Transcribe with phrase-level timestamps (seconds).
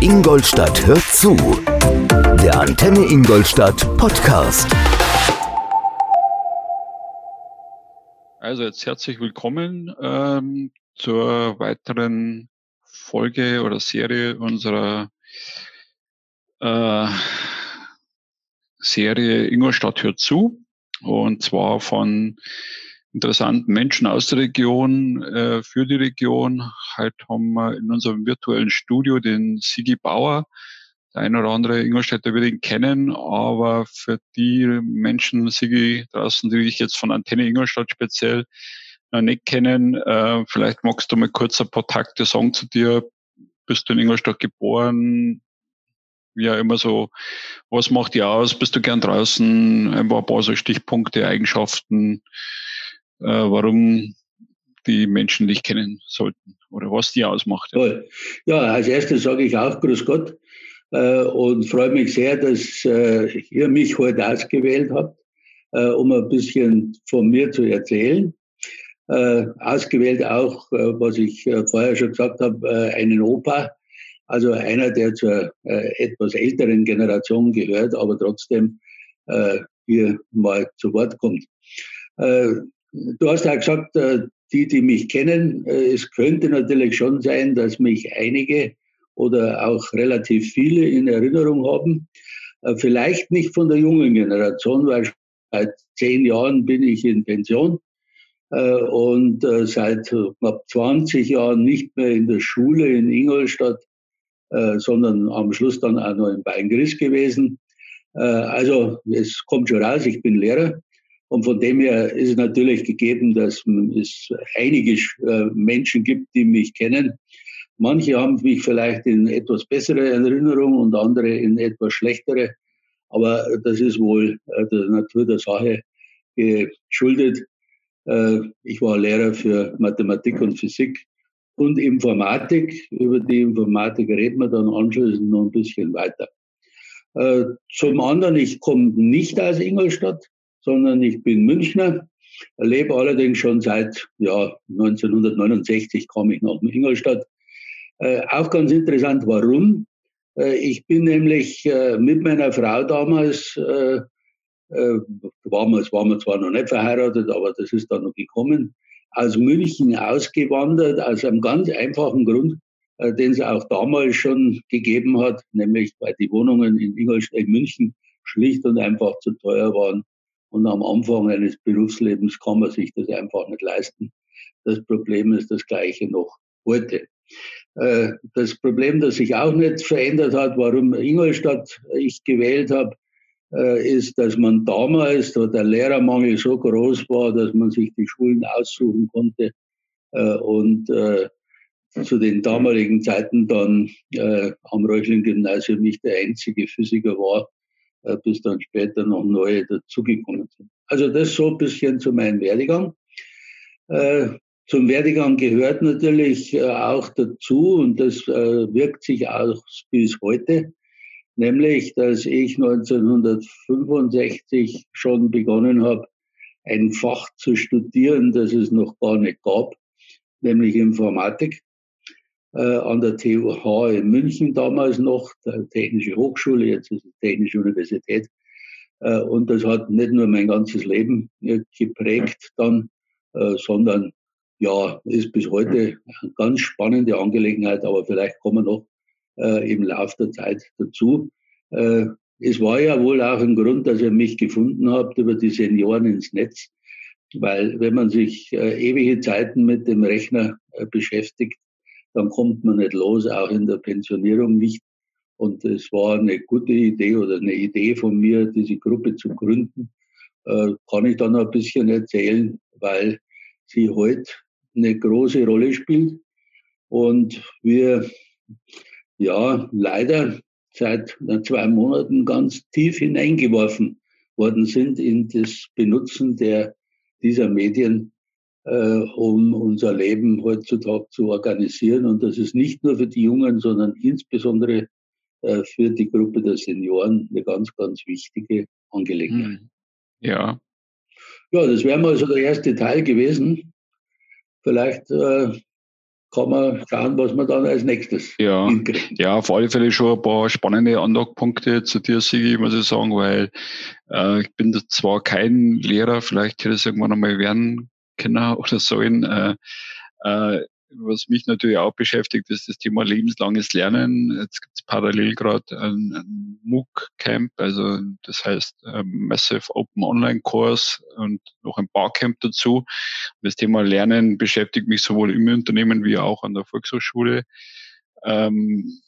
[0.00, 1.34] Ingolstadt hört zu.
[2.40, 4.70] Der Antenne Ingolstadt Podcast.
[8.38, 12.48] Also jetzt herzlich willkommen ähm, zur weiteren
[12.84, 15.10] Folge oder Serie unserer
[16.60, 17.08] äh,
[18.78, 20.64] Serie Ingolstadt hört zu.
[21.00, 22.36] Und zwar von
[23.12, 26.70] interessanten Menschen aus der Region, äh, für die Region.
[26.96, 30.44] Heute haben wir in unserem virtuellen Studio den Sigi Bauer.
[31.14, 36.64] Der eine oder andere Ingolstädter wird ihn kennen, aber für die Menschen, Sigi, draußen, die
[36.64, 38.44] dich jetzt von Antenne Ingolstadt speziell
[39.10, 43.02] noch nicht kennen, äh, vielleicht magst du mal kurz ein paar Takte sagen zu dir.
[43.64, 45.40] Bist du in Ingolstadt geboren?
[46.34, 47.08] Ja, immer so,
[47.70, 48.56] was macht dir aus?
[48.56, 49.92] Bist du gern draußen?
[49.94, 52.22] Ein paar so Stichpunkte, Eigenschaften
[53.20, 54.14] äh, warum
[54.86, 57.70] die Menschen dich kennen sollten oder was die ausmacht.
[57.72, 58.00] Ja,
[58.46, 60.36] ja als erstes sage ich auch Grüß Gott
[60.90, 65.18] äh, und freue mich sehr, dass äh, ihr mich heute ausgewählt habt,
[65.72, 68.32] äh, um ein bisschen von mir zu erzählen.
[69.08, 73.70] Äh, ausgewählt auch, äh, was ich vorher schon gesagt habe, einen Opa,
[74.26, 78.78] also einer, der zur etwas älteren Generation gehört, aber trotzdem
[79.86, 81.44] hier mal zu Wort kommt.
[82.92, 84.20] Du hast ja gesagt, äh,
[84.52, 88.72] die, die mich kennen, äh, es könnte natürlich schon sein, dass mich einige
[89.14, 92.08] oder auch relativ viele in Erinnerung haben.
[92.62, 95.10] Äh, vielleicht nicht von der jungen Generation, weil
[95.52, 97.78] seit zehn Jahren bin ich in Pension
[98.50, 103.78] und seit knapp 20 Jahren nicht mehr in der Schule in Ingolstadt,
[104.48, 107.58] sondern am Schluss dann auch noch in Beingris gewesen.
[108.14, 110.80] Also es kommt schon raus, ich bin Lehrer
[111.28, 113.62] und von dem her ist es natürlich gegeben, dass
[113.96, 117.12] es einige äh, Menschen gibt, die mich kennen.
[117.76, 122.50] Manche haben mich vielleicht in etwas bessere Erinnerung und andere in etwas schlechtere.
[123.10, 125.82] Aber das ist wohl äh, der Natur der Sache
[126.34, 127.44] geschuldet.
[128.06, 130.98] Äh, ich war Lehrer für Mathematik und Physik
[131.56, 132.90] und Informatik.
[132.90, 136.28] Über die Informatik reden wir dann anschließend noch ein bisschen weiter.
[137.72, 140.28] Zum anderen, ich komme nicht aus Ingolstadt
[140.68, 142.06] sondern ich bin Münchner,
[142.58, 147.24] lebe allerdings schon seit ja, 1969 kam ich nach Ingolstadt.
[148.00, 149.86] Äh, auch ganz interessant, warum.
[150.38, 154.00] Äh, ich bin nämlich äh, mit meiner Frau damals, äh,
[154.68, 154.98] äh,
[155.44, 158.74] damals waren wir zwar noch nicht verheiratet, aber das ist dann noch gekommen,
[159.12, 162.58] aus München ausgewandert, aus einem ganz einfachen Grund,
[162.98, 167.50] äh, den es auch damals schon gegeben hat, nämlich weil die Wohnungen in, Ingolstadt, in
[167.50, 170.04] München schlicht und einfach zu teuer waren
[170.50, 174.12] und am Anfang eines Berufslebens kann man sich das einfach nicht leisten.
[174.64, 177.06] Das Problem ist das gleiche noch heute.
[177.74, 182.96] Äh, das Problem, das sich auch nicht verändert hat, warum Ingolstadt ich gewählt habe,
[183.52, 188.06] äh, ist, dass man damals, da der Lehrermangel so groß war, dass man sich die
[188.06, 189.52] Schulen aussuchen konnte
[190.12, 190.86] äh, und
[192.04, 197.48] zu den damaligen Zeiten dann am Reuchling-Gymnasium nicht der einzige Physiker war,
[198.16, 200.70] bis dann später noch neue dazugekommen sind.
[200.86, 202.94] Also das so ein bisschen zu meinem Werdegang.
[203.88, 204.28] Äh,
[204.66, 210.72] zum Werdegang gehört natürlich äh, auch dazu, und das wirkt sich auch bis heute,
[211.36, 216.06] nämlich, dass ich 1965 schon begonnen habe,
[216.64, 219.74] ein Fach zu studieren, das es noch gar nicht gab,
[220.40, 221.67] nämlich Informatik äh,
[222.52, 228.28] an der TUH in München damals noch, der Technische Hochschule, jetzt ist es Technische Universität.
[229.00, 232.90] Äh, und das hat nicht nur mein ganzes Leben äh, geprägt dann,
[233.34, 234.12] äh, sondern
[234.58, 238.86] ja, ist bis heute eine ganz spannende Angelegenheit, aber vielleicht kommen wir noch
[239.36, 241.30] äh, im Laufe der Zeit dazu.
[241.70, 242.06] Äh,
[242.40, 246.06] es war ja wohl auch ein Grund, dass ihr mich gefunden habt über die Senioren
[246.06, 246.68] ins Netz,
[247.34, 251.58] weil wenn man sich äh, ewige Zeiten mit dem Rechner äh, beschäftigt,
[252.14, 254.82] dann kommt man nicht los, auch in der Pensionierung nicht.
[255.36, 259.90] Und es war eine gute Idee oder eine Idee von mir, diese Gruppe zu gründen.
[260.44, 263.20] Äh, kann ich dann ein bisschen erzählen, weil
[263.66, 264.30] sie heute
[264.74, 266.18] eine große Rolle spielt.
[266.88, 268.08] Und wir,
[269.18, 270.40] ja, leider
[270.72, 274.00] seit zwei Monaten ganz tief hineingeworfen
[274.36, 276.74] worden sind in das Benutzen der,
[277.22, 278.12] dieser Medien
[278.68, 282.04] um unser Leben heutzutage zu organisieren.
[282.06, 284.88] Und das ist nicht nur für die Jungen, sondern insbesondere
[285.42, 289.60] äh, für die Gruppe der Senioren eine ganz, ganz wichtige Angelegenheit.
[289.60, 289.70] Hm.
[290.20, 290.60] Ja.
[291.50, 293.72] Ja, das wäre mal so der erste Teil gewesen.
[294.62, 295.52] Vielleicht äh,
[296.30, 298.68] kann man schauen, was man dann als nächstes ja,
[299.12, 303.14] Ja, auf alle Fälle schon ein paar spannende Andockpunkte zu dir, Sigi, muss ich sagen,
[303.14, 303.50] weil
[304.10, 307.88] äh, ich bin zwar kein Lehrer, vielleicht hätte ich es irgendwann einmal werden
[308.18, 309.24] können oder sollen.
[309.24, 309.56] Äh,
[310.24, 314.36] äh, was mich natürlich auch beschäftigt, ist das Thema lebenslanges Lernen.
[314.40, 320.40] Jetzt gibt es parallel gerade ein, ein MOOC-Camp, also das heißt ähm, Massive Open Online
[320.40, 322.84] Course und noch ein Barcamp dazu.
[323.42, 327.42] Das Thema Lernen beschäftigt mich sowohl im Unternehmen wie auch an der Volkshochschule.
[328.24, 329.00] Ähm,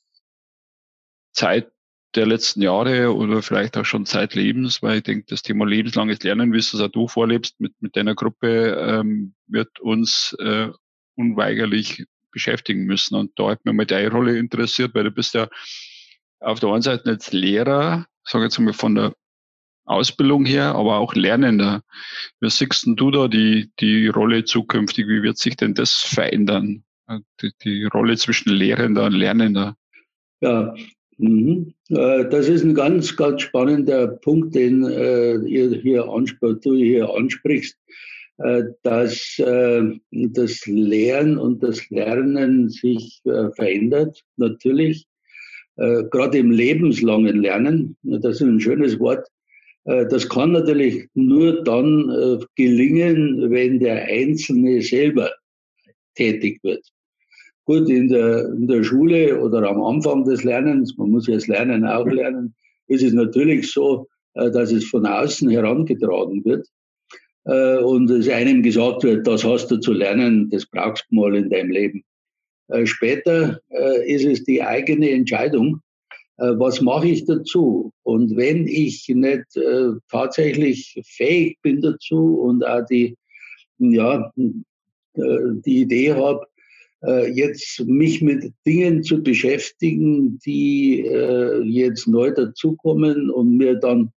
[1.33, 1.73] Zeit
[2.15, 6.53] der letzten Jahre oder vielleicht auch schon zeitlebens, weil ich denke, das Thema lebenslanges Lernen,
[6.53, 10.69] wie es auch du vorlebst mit, mit deiner Gruppe, ähm, wird uns äh,
[11.15, 13.15] unweigerlich beschäftigen müssen.
[13.15, 15.49] Und da hat mich mal deine Rolle interessiert, weil du bist ja
[16.41, 19.15] auf der einen Seite als Lehrer, sage jetzt mal von der
[19.85, 21.83] Ausbildung her, aber auch Lernender.
[22.41, 25.07] Wie siehst du da die, die Rolle zukünftig?
[25.09, 26.85] Wie wird sich denn das verändern?
[27.41, 29.77] Die, die Rolle zwischen Lehrender und Lernender?
[30.41, 30.75] Ja.
[30.75, 30.87] Äh,
[31.89, 37.77] das ist ein ganz, ganz spannender Punkt, den äh, ihr hier ansprichst, du hier ansprichst.
[38.43, 45.07] Äh, dass äh, das Lehren und das Lernen sich äh, verändert, natürlich.
[45.77, 49.27] Gerade im lebenslangen Lernen, das ist ein schönes Wort,
[49.85, 55.31] das kann natürlich nur dann gelingen, wenn der Einzelne selber
[56.17, 56.87] tätig wird.
[57.71, 61.47] Gut, in der, in der Schule oder am Anfang des Lernens, man muss ja das
[61.47, 62.53] Lernen auch lernen,
[62.89, 66.67] ist es natürlich so, dass es von außen herangetragen wird
[67.45, 71.37] äh, und es einem gesagt wird, das hast du zu lernen, das brauchst du mal
[71.37, 72.03] in deinem Leben.
[72.71, 75.81] Äh, später äh, ist es die eigene Entscheidung,
[76.39, 77.93] äh, was mache ich dazu?
[78.03, 83.17] Und wenn ich nicht äh, tatsächlich fähig bin dazu und auch die,
[83.79, 86.51] ja, äh, die Idee habe,
[87.03, 90.99] jetzt mich mit Dingen zu beschäftigen, die
[91.65, 94.13] jetzt neu dazukommen und mir dann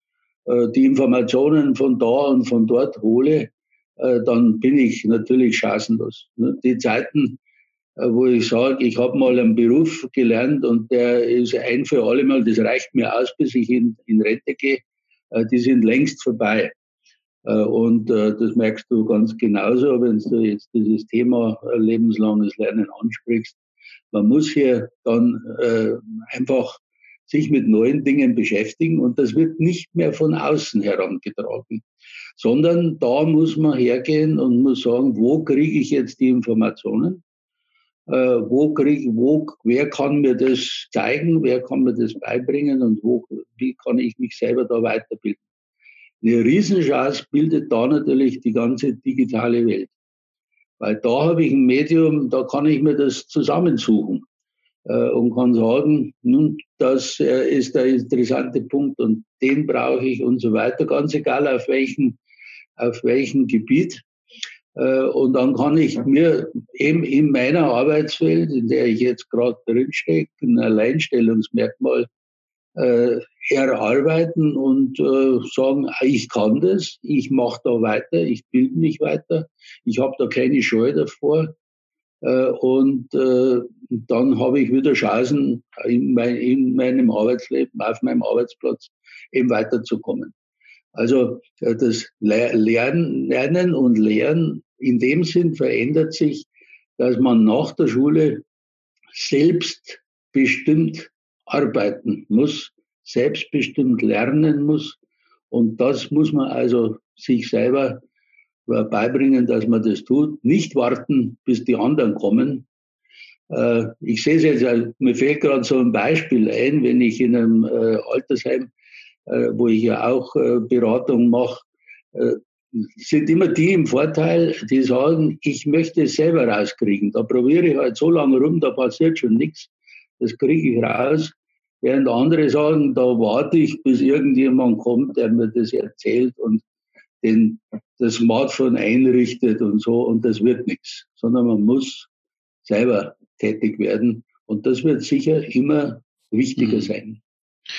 [0.45, 3.49] äh, die Informationen von da und von dort hole,
[3.97, 6.27] äh, dann bin ich natürlich chancenlos.
[6.35, 6.57] Ne?
[6.63, 7.37] Die Zeiten,
[7.95, 12.03] äh, wo ich sage, ich habe mal einen Beruf gelernt und der ist ein für
[12.03, 14.79] alle Mal, das reicht mir aus, bis ich in, in Rente gehe,
[15.49, 16.73] die sind längst vorbei.
[17.43, 23.57] Und das merkst du ganz genauso, wenn du jetzt dieses Thema lebenslanges Lernen ansprichst.
[24.11, 25.41] Man muss hier dann
[26.29, 26.77] einfach
[27.31, 31.81] sich mit neuen Dingen beschäftigen und das wird nicht mehr von außen herangetragen,
[32.35, 37.23] sondern da muss man hergehen und muss sagen, wo kriege ich jetzt die Informationen?
[38.07, 43.01] Äh, wo krieg, wo, wer kann mir das zeigen, wer kann mir das beibringen und
[43.03, 43.25] wo,
[43.57, 45.41] wie kann ich mich selber da weiterbilden?
[46.23, 49.89] Eine Riesenchance bildet da natürlich die ganze digitale Welt.
[50.77, 54.23] Weil da habe ich ein Medium, da kann ich mir das zusammensuchen
[54.85, 60.23] äh, und kann sagen, nun, das äh, ist der interessante Punkt und den brauche ich
[60.23, 62.17] und so weiter, ganz egal auf welchem,
[62.75, 64.01] auf welchem Gebiet.
[64.75, 69.57] Äh, und dann kann ich mir eben in meiner Arbeitswelt, in der ich jetzt gerade
[69.65, 72.07] drinstecke, ein Alleinstellungsmerkmal
[72.75, 73.19] äh,
[73.49, 79.47] erarbeiten und äh, sagen, ich kann das, ich mache da weiter, ich bilde mich weiter,
[79.85, 81.53] ich habe da keine Scheu davor
[82.21, 88.23] äh, und äh, dann habe ich wieder Chancen, in, mein, in meinem Arbeitsleben, auf meinem
[88.23, 88.89] Arbeitsplatz
[89.31, 90.33] eben weiterzukommen.
[90.93, 96.45] Also äh, das Lernen, Lernen und Lehren in dem Sinn verändert sich,
[96.97, 98.43] dass man nach der Schule
[99.13, 101.09] selbstbestimmt
[101.45, 102.71] arbeiten muss,
[103.03, 104.97] selbstbestimmt lernen muss.
[105.49, 108.01] Und das muss man also sich selber
[108.65, 110.43] beibringen, dass man das tut.
[110.43, 112.67] Nicht warten, bis die anderen kommen.
[113.51, 117.19] Äh, ich sehe es jetzt, äh, mir fällt gerade so ein Beispiel ein, wenn ich
[117.19, 118.71] in einem äh, Altersheim,
[119.23, 121.61] wo ich ja auch Beratung mache,
[122.97, 127.11] sind immer die im Vorteil, die sagen, ich möchte es selber rauskriegen.
[127.11, 129.69] Da probiere ich halt so lange rum, da passiert schon nichts.
[130.21, 131.33] Das kriege ich raus.
[131.81, 136.61] Während andere sagen, da warte ich, bis irgendjemand kommt, der mir das erzählt und
[137.23, 137.59] den,
[137.97, 142.07] das Smartphone einrichtet und so und das wird nichts, sondern man muss
[142.63, 146.81] selber tätig werden und das wird sicher immer wichtiger mhm.
[146.81, 147.21] sein.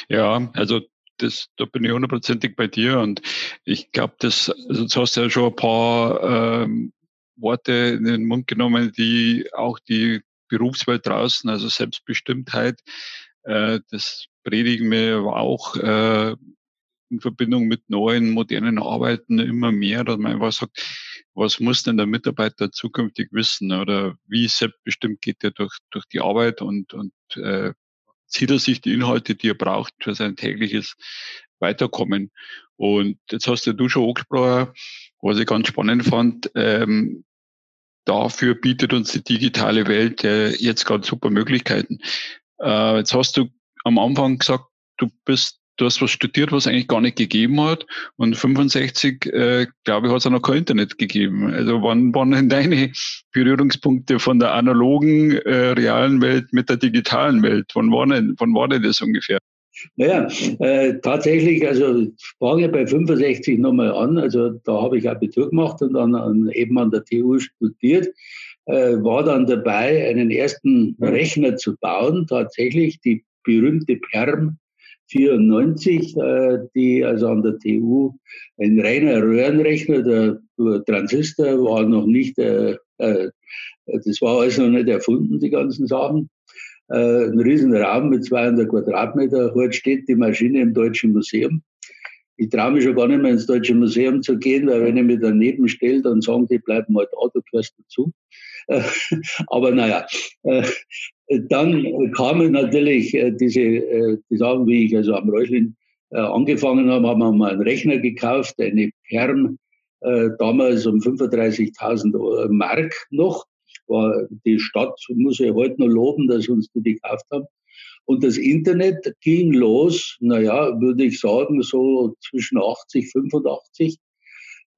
[0.08, 0.80] Ja, also
[1.18, 3.22] das, da bin ich hundertprozentig bei dir und
[3.64, 6.92] ich glaube, das, also du hast ja schon ein paar ähm,
[7.37, 10.22] Worte in den Mund genommen, die auch die
[10.52, 12.80] Berufswelt draußen, also Selbstbestimmtheit,
[13.44, 16.37] äh, das predigen wir auch äh,
[17.11, 20.78] in Verbindung mit neuen, modernen Arbeiten immer mehr, dass man einfach sagt,
[21.35, 26.21] was muss denn der Mitarbeiter zukünftig wissen oder wie selbstbestimmt geht er durch, durch die
[26.21, 27.73] Arbeit und, und äh,
[28.26, 30.97] zieht er sich die Inhalte, die er braucht für sein tägliches
[31.61, 32.30] Weiterkommen.
[32.76, 34.73] Und jetzt hast du schon angesprochen,
[35.21, 37.25] was ich ganz spannend fand, ähm,
[38.04, 41.99] dafür bietet uns die digitale Welt äh, jetzt gerade super Möglichkeiten.
[42.61, 43.49] Äh, jetzt hast du
[43.85, 44.64] am Anfang gesagt,
[44.97, 47.87] du bist du hast was studiert, was eigentlich gar nicht gegeben hat.
[48.16, 51.52] Und 65, äh, glaube ich, hat es auch noch kein Internet gegeben.
[51.52, 52.92] Also wann waren denn deine
[53.32, 57.71] Berührungspunkte von der analogen, äh, realen Welt mit der digitalen Welt?
[57.75, 59.38] Wann war denn, wann war denn das ungefähr?
[59.96, 60.28] Naja,
[60.60, 62.06] äh, tatsächlich, also
[62.38, 64.18] fange bei 65 nochmal an.
[64.18, 68.08] Also da habe ich Abitur gemacht und dann an, eben an der TU studiert.
[68.66, 74.58] Äh, war dann dabei, einen ersten Rechner zu bauen, tatsächlich die berühmte Perm
[75.08, 78.14] 94, äh, die also an der TU
[78.58, 80.38] ein reiner Röhrenrechner, der
[80.86, 83.30] Transistor war noch nicht, äh, äh,
[83.86, 86.30] das war alles noch nicht erfunden, die ganzen Sachen.
[86.92, 89.54] Äh, ein riesen Raum mit 200 Quadratmeter.
[89.54, 91.62] Heute steht die Maschine im Deutschen Museum.
[92.37, 95.04] Ich traue mich schon gar nicht mehr ins Deutsche Museum zu gehen, weil wenn ich
[95.04, 98.12] mich daneben stelle, dann sagen die, bleib mal da, du gehörst dazu.
[99.46, 100.06] Aber naja,
[100.42, 100.64] äh,
[101.49, 105.75] dann kamen natürlich äh, diese äh, die Sachen, wie ich also am Reuschlin
[106.11, 109.58] angefangen habe, haben wir mal einen Rechner gekauft, eine Perm,
[110.02, 113.46] damals um 35.000 Mark noch.
[113.86, 117.46] War die Stadt, muss ich heute noch loben, dass uns die gekauft haben.
[118.04, 123.98] Und das Internet ging los, naja, würde ich sagen, so zwischen 80, 85.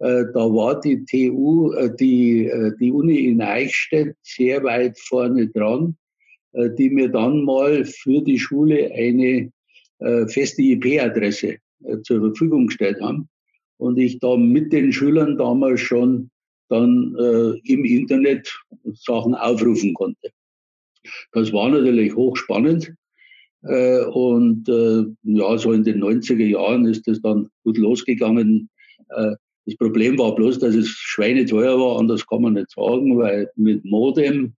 [0.00, 5.48] Äh, da war die TU, äh, die, äh, die Uni in Eichstätt sehr weit vorne
[5.48, 5.96] dran,
[6.78, 9.50] die mir dann mal für die Schule eine
[10.28, 11.56] feste IP-Adresse
[12.04, 13.28] zur Verfügung gestellt haben.
[13.76, 16.30] Und ich da mit den Schülern damals schon
[16.74, 18.56] dann im Internet
[18.92, 20.30] Sachen aufrufen konnte.
[21.32, 22.92] Das war natürlich hochspannend.
[23.62, 24.64] Und
[25.22, 28.68] ja, so in den 90er Jahren ist das dann gut losgegangen.
[29.66, 33.84] Das Problem war bloß, dass es schweineteuer war, anders kann man nicht sagen, weil mit
[33.84, 34.54] Modem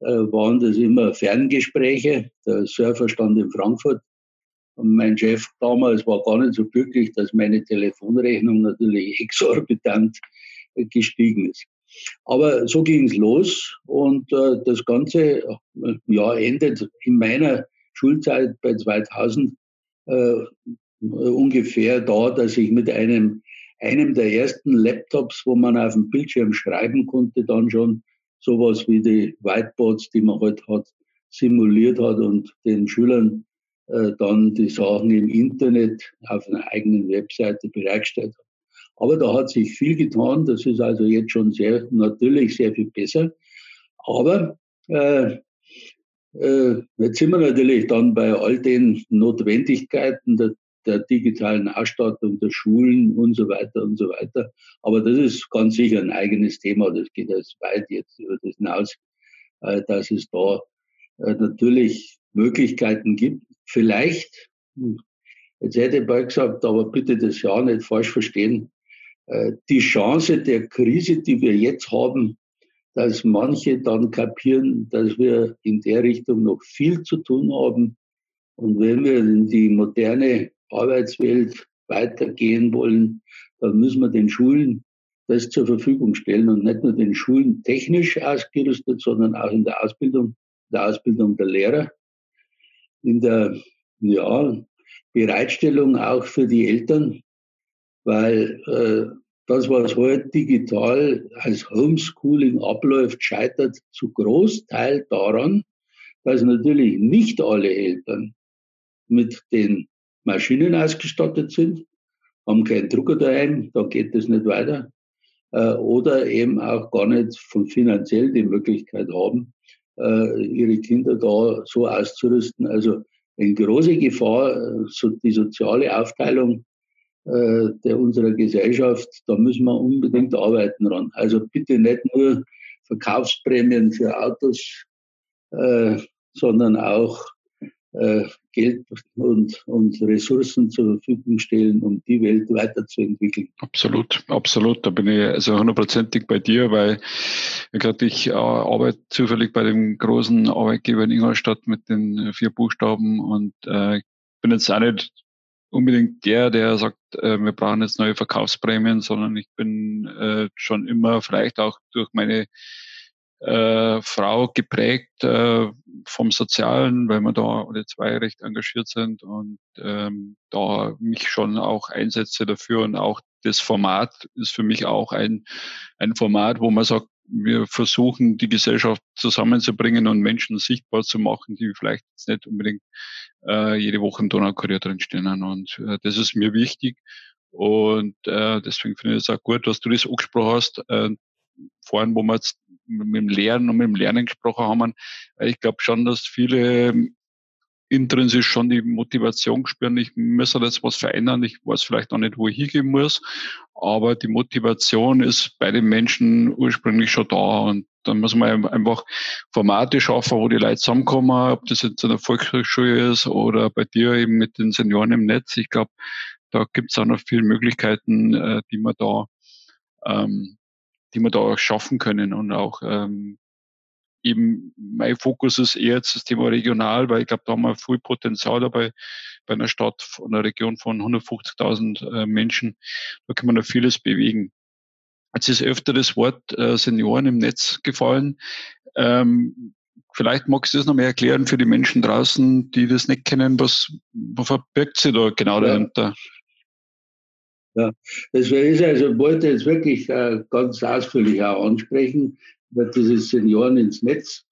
[0.00, 2.30] äh, waren das immer Ferngespräche.
[2.46, 4.00] Der Surfer stand in Frankfurt
[4.76, 10.20] und mein Chef damals war gar nicht so glücklich, dass meine Telefonrechnung natürlich exorbitant äh,
[10.90, 11.64] gestiegen ist.
[12.24, 17.64] Aber so ging es los und äh, das Ganze äh, ja, endet in meiner
[17.94, 19.54] Schulzeit bei 2000
[20.06, 20.34] äh,
[21.00, 23.42] ungefähr da, dass ich mit einem
[23.80, 28.02] einem der ersten Laptops, wo man auf dem Bildschirm schreiben konnte, dann schon
[28.40, 30.94] sowas wie die Whiteboards, die man heute halt hat,
[31.30, 33.44] simuliert hat und den Schülern
[33.88, 38.45] äh, dann die Sachen im Internet auf einer eigenen Webseite bereitgestellt hat.
[38.96, 40.46] Aber da hat sich viel getan.
[40.46, 43.30] Das ist also jetzt schon sehr, natürlich sehr viel besser.
[43.98, 45.36] Aber äh,
[46.34, 50.54] äh, jetzt sind wir natürlich dann bei all den Notwendigkeiten der
[50.86, 54.52] der digitalen Ausstattung der Schulen und so weiter und so weiter.
[54.82, 56.90] Aber das ist ganz sicher ein eigenes Thema.
[56.90, 58.94] Das geht jetzt weit jetzt über das hinaus,
[59.60, 60.60] äh, dass es da
[61.18, 63.42] äh, natürlich Möglichkeiten gibt.
[63.64, 64.98] Vielleicht, hm,
[65.60, 68.70] jetzt hätte ich bald gesagt, aber bitte das ja nicht falsch verstehen,
[69.28, 72.36] die Chance der Krise, die wir jetzt haben,
[72.94, 77.96] dass manche dann kapieren, dass wir in der Richtung noch viel zu tun haben.
[78.56, 83.20] Und wenn wir in die moderne Arbeitswelt weitergehen wollen,
[83.60, 84.82] dann müssen wir den Schulen
[85.28, 86.48] das zur Verfügung stellen.
[86.48, 90.34] Und nicht nur den Schulen technisch ausgerüstet, sondern auch in der Ausbildung,
[90.70, 91.92] der Ausbildung der Lehrer,
[93.02, 93.60] in der
[94.00, 94.56] ja,
[95.12, 97.20] Bereitstellung auch für die Eltern,
[98.06, 99.14] weil äh,
[99.46, 105.64] das, was heute digital als Homeschooling abläuft, scheitert zu Großteil daran,
[106.24, 108.34] dass natürlich nicht alle Eltern
[109.08, 109.88] mit den
[110.24, 111.84] Maschinen ausgestattet sind,
[112.46, 114.88] haben keinen Drucker daheim, da geht es nicht weiter.
[115.50, 119.52] Äh, oder eben auch gar nicht von finanziell die Möglichkeit haben,
[119.98, 122.68] äh, ihre Kinder da so auszurüsten.
[122.68, 123.02] Also
[123.36, 126.64] eine große Gefahr, äh, so die soziale Aufteilung
[127.26, 131.10] der unserer Gesellschaft, da müssen wir unbedingt arbeiten dran.
[131.14, 132.44] Also bitte nicht nur
[132.86, 134.84] Verkaufsprämien für Autos,
[136.34, 137.24] sondern auch
[137.98, 143.48] äh, Geld und, und Ressourcen zur Verfügung stellen, um die Welt weiterzuentwickeln.
[143.58, 144.84] Absolut, absolut.
[144.84, 147.00] Da bin ich also hundertprozentig bei dir, weil
[147.72, 152.50] wie gesagt, ich äh, arbeite zufällig bei dem großen Arbeitgeber in Ingolstadt mit den vier
[152.50, 154.00] Buchstaben und äh,
[154.42, 155.10] bin jetzt auch nicht
[155.76, 160.88] unbedingt der, der sagt, äh, wir brauchen jetzt neue Verkaufsprämien, sondern ich bin äh, schon
[160.88, 162.46] immer vielleicht auch durch meine
[163.40, 165.68] äh, Frau geprägt äh,
[166.06, 171.58] vom Sozialen, weil wir da alle zwei recht engagiert sind und ähm, da mich schon
[171.58, 175.44] auch einsetze dafür und auch das Format ist für mich auch ein,
[175.98, 181.56] ein Format, wo man sagt, wir versuchen, die Gesellschaft zusammenzubringen und Menschen sichtbar zu machen,
[181.56, 182.82] die vielleicht jetzt nicht unbedingt
[183.46, 185.42] äh, jede Woche im Donaukurier drinstehen.
[185.42, 186.98] Und äh, das ist mir wichtig.
[187.50, 190.82] Und äh, deswegen finde ich es auch gut, dass du das angesprochen hast.
[190.88, 191.10] Äh,
[191.84, 194.94] vorhin, wo wir jetzt mit dem Lehren und mit dem Lernen gesprochen haben,
[195.40, 197.08] ich glaube schon, dass viele
[197.88, 202.36] intrinsisch schon die Motivation spüren, ich muss jetzt was verändern, ich weiß vielleicht noch nicht,
[202.36, 203.22] wo ich hingehen muss,
[203.74, 207.60] aber die Motivation ist bei den Menschen ursprünglich schon da.
[207.60, 209.04] Und dann muss man einfach
[209.52, 213.84] Formate schaffen, wo die Leute zusammenkommen, ob das jetzt in der Volkshochschule ist oder bei
[213.84, 215.56] dir eben mit den Senioren im Netz.
[215.56, 215.90] Ich glaube,
[216.50, 219.26] da gibt es auch noch viele Möglichkeiten, äh, die man da
[220.06, 220.56] ähm,
[221.14, 223.38] die wir da schaffen können und auch ähm,
[224.26, 227.76] eben mein Fokus ist eher jetzt das Thema regional, weil ich glaube, da haben wir
[227.76, 228.92] viel Potenzial dabei
[229.46, 232.76] bei einer Stadt, einer Region von 150.000 äh, Menschen.
[233.26, 234.52] Da kann man noch vieles bewegen.
[235.34, 238.38] Jetzt ist öfter das Wort äh, Senioren im Netz gefallen.
[238.96, 239.74] Ähm,
[240.14, 243.60] vielleicht magst du das noch mehr erklären für die Menschen draußen, die das nicht kennen.
[243.60, 245.68] Was, was verbirgt sich da genau ja.
[245.68, 246.14] dahinter?
[247.74, 247.92] Ja,
[248.32, 252.38] das ist also, wollte jetzt wirklich äh, ganz ausführlich auch ansprechen,
[252.76, 254.44] über diese Senioren ins Netz.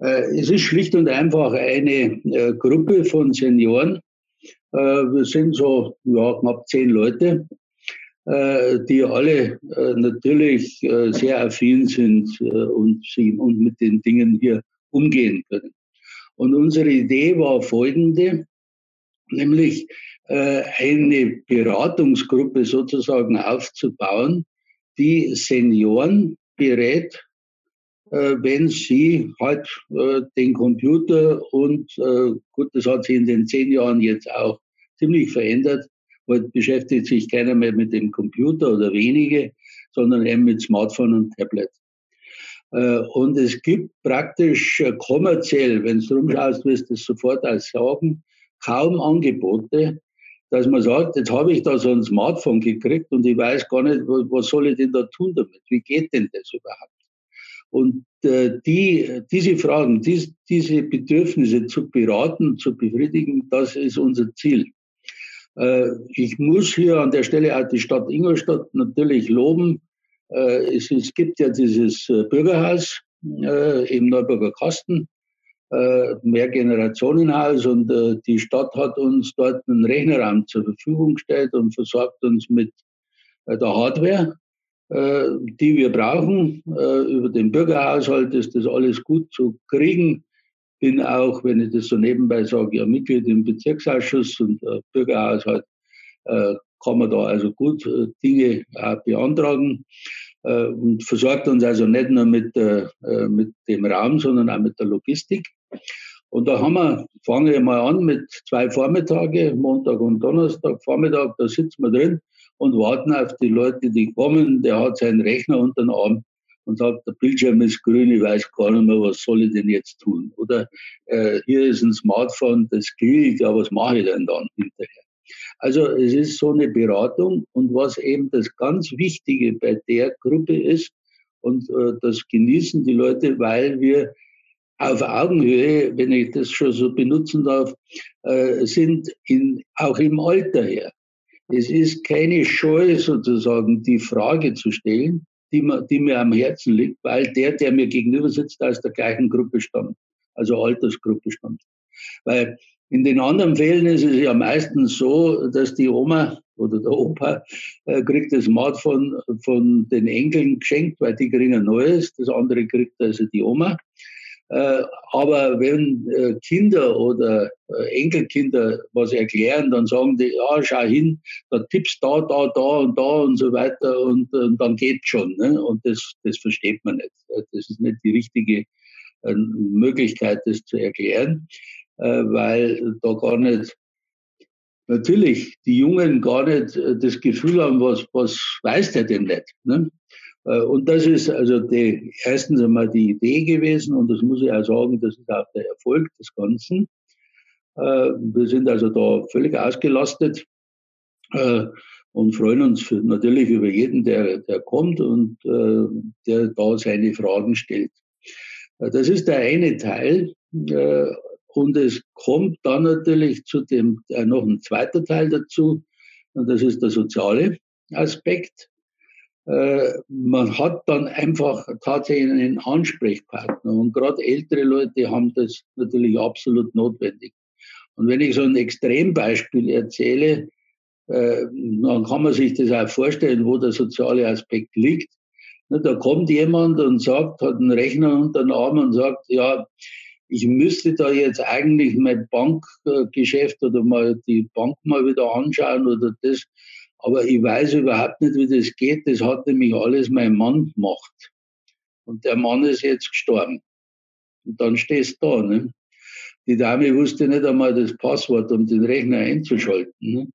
[0.00, 4.00] Äh, es ist schlicht und einfach eine äh, Gruppe von Senioren.
[4.72, 7.46] Äh, wir sind so ja, knapp zehn Leute,
[8.28, 13.00] die alle natürlich sehr affin sind und,
[13.38, 15.72] und mit den Dingen hier umgehen können.
[16.34, 18.44] Und unsere Idee war folgende,
[19.30, 19.86] nämlich
[20.26, 24.44] eine Beratungsgruppe sozusagen aufzubauen,
[24.98, 27.26] die Senioren berät,
[28.10, 31.92] wenn sie halt äh, den Computer und
[32.52, 34.60] gut, das hat sich in den zehn Jahren jetzt auch
[34.98, 35.86] ziemlich verändert.
[36.28, 39.52] Heute beschäftigt sich keiner mehr mit dem Computer oder wenige,
[39.92, 41.70] sondern eben mit Smartphone und Tablet.
[42.70, 48.22] Und es gibt praktisch kommerziell, wenn du rumschaust, wirst du es sofort auch sagen,
[48.64, 50.00] kaum Angebote,
[50.50, 53.82] dass man sagt, jetzt habe ich da so ein Smartphone gekriegt und ich weiß gar
[53.82, 55.60] nicht, was soll ich denn da tun damit?
[55.68, 56.95] Wie geht denn das überhaupt?
[57.76, 64.34] Und äh, die, diese Fragen, dies, diese Bedürfnisse zu beraten, zu befriedigen, das ist unser
[64.34, 64.64] Ziel.
[65.56, 69.82] Äh, ich muss hier an der Stelle auch die Stadt Ingolstadt natürlich loben.
[70.30, 73.02] Äh, es, es, gibt ja dieses äh, Bürgerhaus
[73.42, 75.06] äh, im Neuburger Kasten,
[75.68, 77.92] äh, Mehrgenerationenhaus und
[78.26, 82.72] die Stadt hat uns dort einen Rechnerraum zur Verfügung gestellt und versorgt uns mit
[83.46, 84.38] der Hardware,
[84.88, 86.62] die wir brauchen.
[86.64, 90.22] Über den Bürgerhaushalt ist das alles gut zu kriegen.
[90.78, 94.60] Bin auch, wenn ich das so nebenbei sage, ja Mitglied im Bezirksausschuss und
[94.92, 95.64] Bürgerhaushalt
[96.24, 97.84] kann man da also gut
[98.22, 98.62] Dinge
[99.04, 99.84] beantragen
[100.42, 102.54] und versorgt uns also nicht nur mit,
[103.28, 105.44] mit dem Raum, sondern auch mit der Logistik.
[106.28, 111.34] Und da haben wir, fangen wir mal an mit zwei Vormittage, Montag und Donnerstag, Vormittag,
[111.38, 112.20] da sitzen wir drin
[112.58, 114.62] und warten auf die Leute, die kommen.
[114.62, 116.24] Der hat seinen Rechner unter den Arm
[116.64, 119.68] und sagt, der Bildschirm ist grün, ich weiß gar nicht mehr, was soll ich denn
[119.68, 120.32] jetzt tun?
[120.36, 120.68] Oder
[121.06, 125.02] äh, hier ist ein Smartphone, das gilt, ja, was mache ich denn dann hinterher?
[125.58, 130.60] Also es ist so eine Beratung und was eben das ganz Wichtige bei der Gruppe
[130.60, 130.92] ist,
[131.46, 134.12] und äh, das genießen die Leute, weil wir
[134.78, 137.72] auf Augenhöhe, wenn ich das schon so benutzen darf,
[138.24, 140.92] äh, sind in, auch im Alter her.
[141.48, 146.74] Es ist keine Scheu sozusagen, die Frage zu stellen, die, mir, die mir am Herzen
[146.74, 149.96] liegt, weil der, der mir gegenüber sitzt, aus der gleichen Gruppe stammt,
[150.34, 151.62] also Altersgruppe stammt.
[152.24, 152.58] Weil
[152.90, 157.42] in den anderen Fällen ist es ja meistens so, dass die Oma oder der Opa
[157.84, 162.66] äh, kriegt das Smartphone von den Enkeln geschenkt, weil die kriegen ein neues, das andere
[162.66, 163.76] kriegt also die Oma.
[164.48, 170.82] Äh, aber wenn äh, Kinder oder äh, Enkelkinder was erklären, dann sagen die, ja, schau
[170.82, 175.00] hin, da tippst da, da, da und da und so weiter und, und dann geht
[175.02, 175.34] schon.
[175.38, 175.60] Ne?
[175.60, 177.10] Und das, das versteht man nicht.
[177.28, 178.64] Das ist nicht die richtige
[179.24, 181.48] Möglichkeit, das zu erklären,
[181.96, 183.76] weil da gar nicht
[184.86, 189.50] natürlich die Jungen gar nicht das Gefühl haben, was, was weiß der denn nicht.
[189.64, 189.90] Ne?
[190.46, 194.50] Äh, und das ist also die, erstens einmal die Idee gewesen und das muss ich
[194.50, 196.88] auch sagen, das ist auch der Erfolg des Ganzen.
[197.76, 200.46] Äh, wir sind also da völlig ausgelastet
[201.32, 201.66] Äh,
[202.12, 207.90] und freuen uns natürlich über jeden, der, der kommt und der da seine Fragen stellt.
[208.78, 210.32] Das ist der eine Teil.
[210.50, 215.82] Und es kommt dann natürlich zu dem, noch ein zweiter Teil dazu.
[216.32, 217.58] Und das ist der soziale
[217.92, 218.70] Aspekt.
[219.46, 223.72] Äh, man hat dann einfach tatsächlich einen Ansprechpartner.
[223.72, 227.32] Und gerade ältere Leute haben das natürlich absolut notwendig.
[227.94, 230.48] Und wenn ich so ein Extrembeispiel erzähle,
[231.06, 231.44] äh,
[231.82, 235.12] dann kann man sich das auch vorstellen, wo der soziale Aspekt liegt.
[235.68, 239.66] Da kommt jemand und sagt, hat einen Rechner unter den Arm und sagt, ja,
[240.28, 246.14] ich müsste da jetzt eigentlich mein Bankgeschäft oder mal die Bank mal wieder anschauen oder
[246.22, 246.44] das,
[246.98, 249.06] aber ich weiß überhaupt nicht, wie das geht.
[249.06, 251.32] Das hat nämlich alles mein Mann gemacht.
[252.04, 253.60] Und der Mann ist jetzt gestorben.
[254.44, 255.42] Und dann stehst du da.
[255.42, 255.72] Ne?
[256.46, 259.92] Die Dame wusste nicht einmal das Passwort, um den Rechner einzuschalten.
[260.00, 260.28] Ne?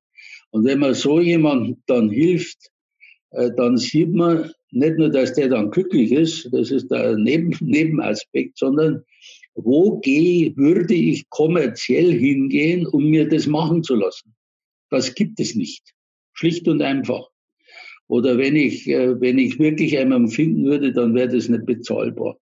[0.50, 2.70] Und wenn man so jemandem dann hilft,
[3.30, 7.50] äh, dann sieht man nicht nur, dass der dann glücklich ist, das ist der Neben
[7.60, 9.02] Nebenaspekt, sondern
[9.54, 14.34] wo gehe, würde ich kommerziell hingehen, um mir das machen zu lassen?
[14.90, 15.94] Das gibt es nicht.
[16.42, 17.28] Schlicht und einfach.
[18.08, 22.36] Oder wenn ich, äh, wenn ich wirklich einmal finden würde, dann wäre das nicht bezahlbar.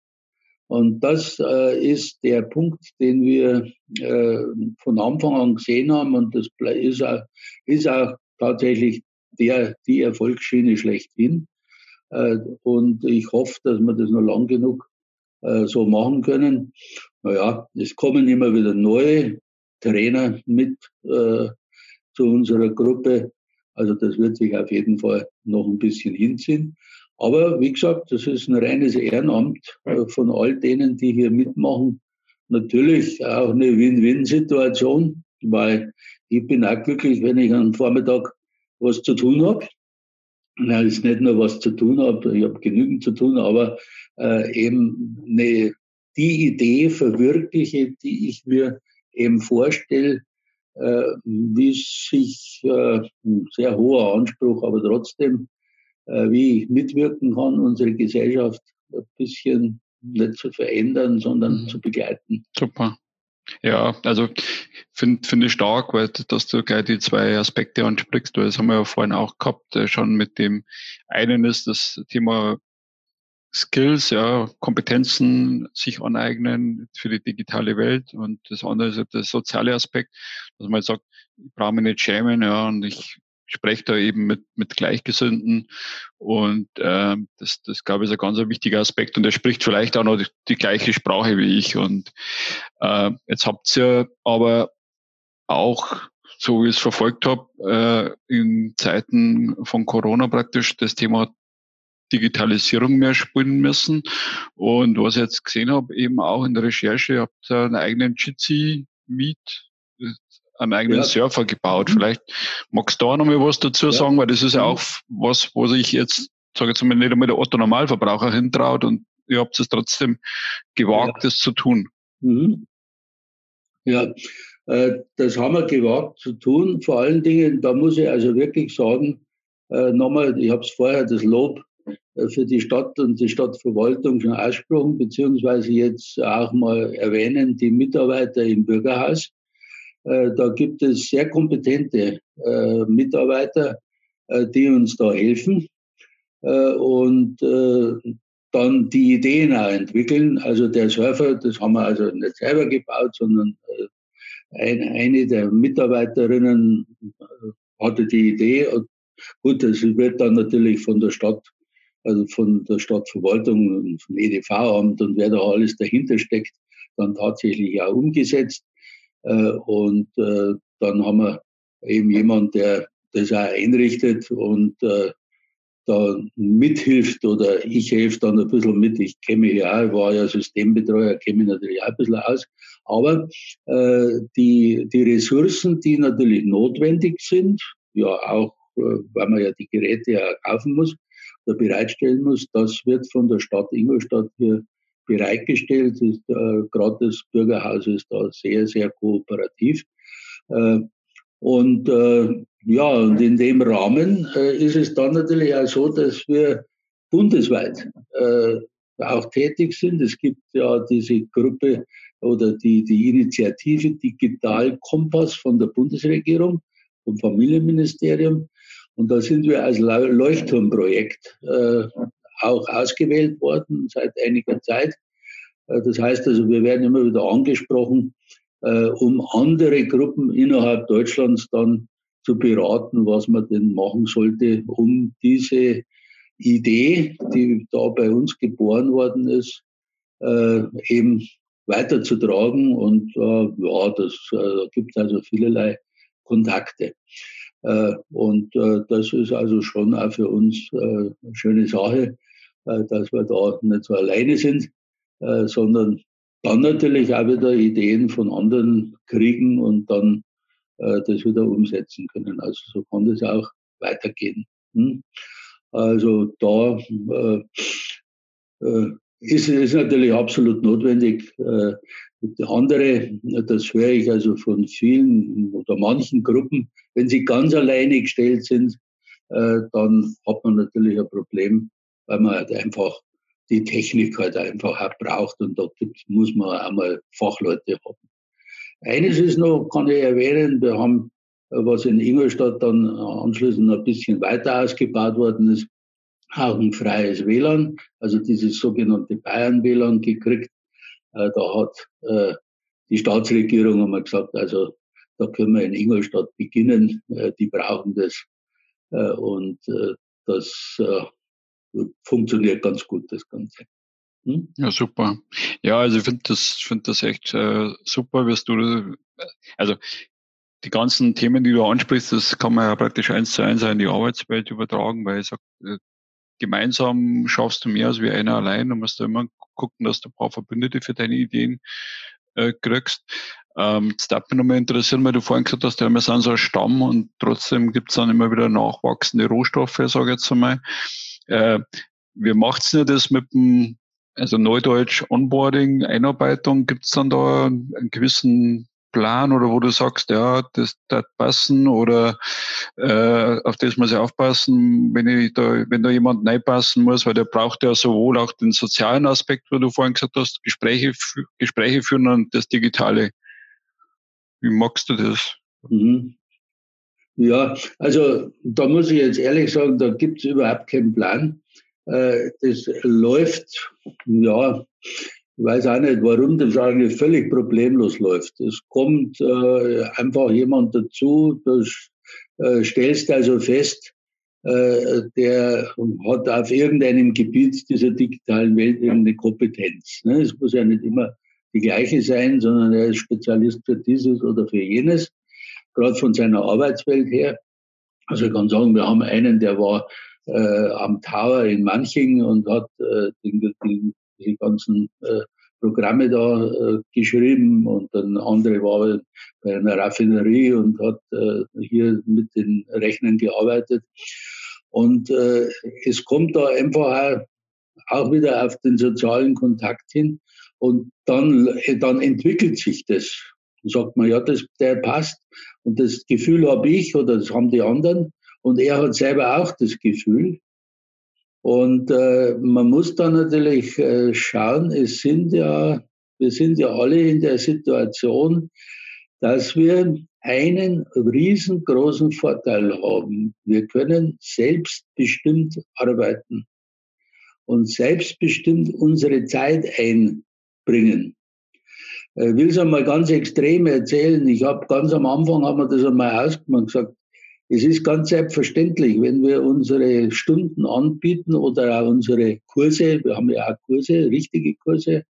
[0.69, 4.39] Und das äh, ist der Punkt, den wir äh,
[4.79, 6.15] von Anfang an gesehen haben.
[6.15, 7.21] Und das ist auch,
[7.67, 9.03] ist auch tatsächlich
[9.39, 11.47] der, die Erfolgsschiene schlechthin.
[12.65, 14.91] Und ich hoffe, dass wir das noch lang genug
[15.67, 16.73] so machen können.
[17.23, 19.39] Naja, es kommen immer wieder neue
[19.81, 23.31] Trainer mit zu unserer Gruppe.
[23.81, 26.77] Also das wird sich auf jeden Fall noch ein bisschen hinziehen.
[27.17, 31.99] Aber wie gesagt, das ist ein reines Ehrenamt äh, von all denen, die hier mitmachen.
[32.49, 35.95] Natürlich auch eine Win-Win-Situation, weil
[36.29, 38.31] ich bin auch glücklich, wenn ich am Vormittag
[38.81, 39.67] was zu tun habe.
[40.59, 43.79] Na, ist nicht nur was zu tun habe, ich habe genügend zu tun, aber
[44.19, 45.73] äh, eben eine,
[46.19, 48.79] die Idee verwirkliche, die ich mir
[49.15, 50.21] eben vorstelle,
[50.75, 55.49] wie sich äh, ein sehr hoher Anspruch, aber trotzdem
[56.11, 61.69] äh, wie ich mitwirken kann, unsere Gesellschaft ein bisschen nicht zu verändern, sondern mhm.
[61.69, 62.45] zu begleiten.
[62.59, 62.99] Super.
[63.63, 64.29] Ja, also
[64.93, 68.37] finde find ich stark, weil dass du gleich die zwei Aspekte ansprichst.
[68.37, 70.65] Das haben wir ja vorhin auch gehabt, äh, schon mit dem
[71.09, 72.59] einen ist das Thema
[73.53, 78.15] Skills, ja, Kompetenzen sich aneignen für die digitale Welt.
[78.15, 80.15] Und das andere ist der soziale Aspekt,
[80.59, 81.03] dass man sagt,
[81.37, 85.69] ich brauche mich nicht schämen, ja, und ich spreche da eben mit, mit Gleichgesinnten.
[86.19, 89.17] Und äh, das, das glaube ich ist ein ganz wichtiger Aspekt.
[89.17, 91.77] Und er spricht vielleicht auch noch die, die gleiche Sprache wie ich.
[91.77, 92.13] Und
[92.81, 94.71] äh, jetzt habt ihr aber
[95.49, 101.35] auch so wie ich es verfolgt habe, äh, in Zeiten von Corona praktisch das Thema
[102.13, 104.03] Digitalisierung mehr spielen müssen.
[104.55, 108.15] Und was ich jetzt gesehen habe, eben auch in der Recherche, habt ihr einen eigenen
[108.17, 109.71] Jitsi Meet
[110.61, 111.05] einen eigenen ja.
[111.05, 111.89] Surfer gebaut.
[111.89, 111.95] Mhm.
[111.95, 112.23] Vielleicht
[112.71, 114.67] magst du da noch mal was dazu sagen, weil das ist ja mhm.
[114.67, 118.85] auch was, wo sich jetzt, sage ich jetzt mal, nicht einmal der Otto Normalverbraucher hintraut
[118.85, 120.19] und ihr habt es trotzdem
[120.75, 121.29] gewagt, ja.
[121.29, 121.89] das zu tun.
[122.21, 122.67] Mhm.
[123.85, 124.13] Ja,
[124.67, 126.83] äh, das haben wir gewagt zu tun.
[126.83, 129.25] Vor allen Dingen, da muss ich also wirklich sagen,
[129.71, 131.63] äh, nochmal, ich habe es vorher das Lob
[132.29, 138.43] für die Stadt und die Stadtverwaltung schon aussprochen, beziehungsweise jetzt auch mal erwähnen, die Mitarbeiter
[138.43, 139.33] im Bürgerhaus.
[140.05, 143.77] Äh, da gibt es sehr kompetente äh, Mitarbeiter,
[144.29, 145.67] äh, die uns da helfen
[146.43, 147.37] und
[148.53, 150.39] dann die Ideen auch entwickeln.
[150.39, 153.59] Also der Surfer, das haben wir also nicht selber gebaut, sondern
[154.53, 156.87] eine der Mitarbeiterinnen
[157.79, 158.69] hatte die Idee.
[159.43, 161.47] Gut, das wird dann natürlich von der Stadt,
[162.05, 166.53] also von der Stadtverwaltung vom EDV-Amt und wer da alles dahinter steckt,
[166.97, 168.65] dann tatsächlich auch umgesetzt.
[169.23, 171.43] Äh, und äh, dann haben wir
[171.83, 175.11] eben jemand, der das auch einrichtet und äh,
[175.87, 179.01] da mithilft oder ich helfe dann ein bisschen mit.
[179.01, 182.47] Ich kenne mich ja, war ja Systembetreuer, kenne mich natürlich auch ein bisschen aus.
[182.85, 183.29] Aber
[183.67, 187.61] die, die Ressourcen, die natürlich notwendig sind,
[187.95, 190.95] ja auch, weil man ja die Geräte ja kaufen muss
[191.51, 194.63] oder bereitstellen muss, das wird von der Stadt Ingolstadt hier
[195.07, 196.01] bereitgestellt.
[196.01, 199.83] Ist, äh, Gerade das Bürgerhaus ist da sehr, sehr kooperativ.
[200.49, 200.81] Äh,
[201.41, 206.27] und äh, ja, und in dem Rahmen äh, ist es dann natürlich auch so, dass
[206.29, 206.65] wir
[207.11, 208.57] bundesweit äh,
[208.99, 210.03] auch tätig sind.
[210.03, 211.87] Es gibt ja diese Gruppe
[212.21, 216.61] oder die, die Initiative Digital Kompass von der Bundesregierung.
[217.05, 218.49] vom Familienministerium.
[219.01, 221.85] Und da sind wir als Leuchtturmprojekt äh,
[222.43, 224.95] auch ausgewählt worden seit einiger Zeit.
[225.69, 228.13] Äh, das heißt also, wir werden immer wieder angesprochen,
[228.61, 231.89] äh, um andere Gruppen innerhalb Deutschlands dann
[232.27, 235.83] zu beraten, was man denn machen sollte, um diese
[236.37, 239.63] Idee, die da bei uns geboren worden ist,
[240.19, 241.27] äh, eben
[241.65, 242.77] weiterzutragen.
[242.77, 245.79] Und äh, ja, das äh, gibt also vielerlei
[246.25, 246.93] Kontakte.
[247.63, 252.17] Äh, und äh, das ist also schon auch für uns äh, eine schöne Sache,
[252.65, 254.71] dass wir da nicht so alleine sind,
[255.19, 255.99] sondern
[256.43, 260.23] dann natürlich auch wieder Ideen von anderen kriegen und dann
[260.77, 262.39] das wieder umsetzen können.
[262.39, 264.45] Also so kann das auch weitergehen.
[264.75, 265.03] Hm?
[265.73, 266.79] Also da
[269.21, 271.33] ist es natürlich absolut notwendig.
[271.39, 271.73] Äh,
[272.47, 278.45] andere, das höre ich also von vielen oder manchen Gruppen, wenn sie ganz alleine gestellt
[278.45, 278.77] sind,
[279.31, 281.71] äh, dann hat man natürlich ein Problem,
[282.07, 282.99] weil man halt einfach
[283.49, 285.69] die Technik halt einfach auch braucht und da
[286.09, 287.97] muss man einmal Fachleute haben.
[288.83, 291.11] Eines ist noch, kann ich erwähnen, wir haben,
[291.51, 295.67] äh, was in Ingolstadt dann anschließend ein bisschen weiter ausgebaut worden ist,
[296.33, 300.51] auch ein freies WLAN, also dieses sogenannte Bayern-WLAN gekriegt.
[301.13, 302.35] Äh, da hat äh,
[302.89, 304.77] die Staatsregierung einmal gesagt, also
[305.19, 308.25] da können wir in Ingolstadt beginnen, die brauchen das.
[308.89, 309.59] Und
[310.25, 310.81] das
[312.05, 313.65] funktioniert ganz gut, das Ganze.
[314.25, 314.53] Hm?
[314.57, 315.19] Ja, super.
[315.63, 318.97] Ja, also ich finde das, finde das echt äh, super, wirst du,
[319.57, 319.77] also
[320.65, 323.79] die ganzen Themen, die du ansprichst, das kann man ja praktisch eins zu eins in
[323.79, 325.79] die Arbeitswelt übertragen, weil ich sage, äh,
[326.41, 328.69] gemeinsam schaffst du mehr als wie einer allein.
[328.69, 331.61] Du musst da immer gucken, dass du ein paar Verbündete für deine Ideen
[332.35, 333.05] äh, kriegst.
[333.57, 336.37] Ähm, jetzt darf mich nochmal interessieren, weil du vorhin gesagt hast, wir sind so ein
[336.37, 340.61] Stamm und trotzdem gibt es dann immer wieder nachwachsende Rohstoffe, sage ich jetzt einmal.
[341.27, 341.61] Äh,
[342.15, 343.77] wie macht's denn das mit dem
[344.15, 350.11] also Neudeutsch Onboarding, Einarbeitung, gibt es dann da einen gewissen Plan oder wo du sagst,
[350.11, 352.19] ja, das das passen oder
[352.77, 357.15] äh, auf das muss ich aufpassen, wenn ich da, wenn da jemand passen muss, weil
[357.15, 360.93] der braucht ja sowohl auch den sozialen Aspekt, wo du vorhin gesagt hast, Gespräche,
[361.39, 363.11] Gespräche führen und das Digitale.
[364.41, 365.37] Wie magst du das?
[365.69, 366.17] Mhm.
[367.17, 371.43] Ja, also da muss ich jetzt ehrlich sagen, da gibt es überhaupt keinen Plan.
[371.85, 373.73] Äh, das läuft,
[374.07, 374.65] ja,
[375.41, 378.39] ich weiß auch nicht, warum das eigentlich völlig problemlos läuft.
[378.41, 381.89] Es kommt äh, einfach jemand dazu, das
[382.37, 383.95] äh, stellst also fest,
[384.43, 385.75] äh, der
[386.07, 390.03] hat auf irgendeinem Gebiet dieser digitalen Welt irgendeine Kompetenz.
[390.05, 390.21] Ne?
[390.21, 391.17] Es muss ja nicht immer
[391.55, 395.11] die gleiche sein, sondern er ist Spezialist für dieses oder für jenes,
[395.73, 397.39] gerade von seiner Arbeitswelt her.
[398.09, 399.89] Also ich kann sagen, wir haben einen, der war
[400.27, 405.21] äh, am Tower in Manching und hat äh, den, den, die ganzen äh,
[405.61, 409.01] Programme da äh, geschrieben und dann andere war
[409.43, 413.85] bei einer Raffinerie und hat äh, hier mit den Rechnern gearbeitet.
[414.71, 415.49] Und äh,
[415.85, 417.21] es kommt da einfach
[417.89, 420.21] auch, wieder auf den sozialen Kontakt hin
[420.59, 423.21] und dann, dann entwickelt sich das.
[423.63, 425.21] Dann sagt man, ja, das, der passt
[425.63, 428.13] und das Gefühl habe ich oder das haben die anderen.
[428.43, 430.41] Und er hat selber auch das Gefühl.
[431.43, 435.83] Und äh, man muss da natürlich äh, schauen, es sind ja,
[436.19, 438.51] wir sind ja alle in der Situation,
[439.21, 443.35] dass wir einen riesengroßen Vorteil haben.
[443.45, 446.47] Wir können selbstbestimmt arbeiten
[447.47, 451.17] und selbstbestimmt unsere Zeit einbringen.
[452.17, 454.27] Ich will es einmal ganz extrem erzählen.
[454.29, 456.95] Ich habe ganz am Anfang haben wir das einmal ausgemacht und gesagt,
[457.53, 463.29] es ist ganz selbstverständlich, wenn wir unsere Stunden anbieten oder auch unsere Kurse, wir haben
[463.29, 465.03] ja auch Kurse, richtige Kurse,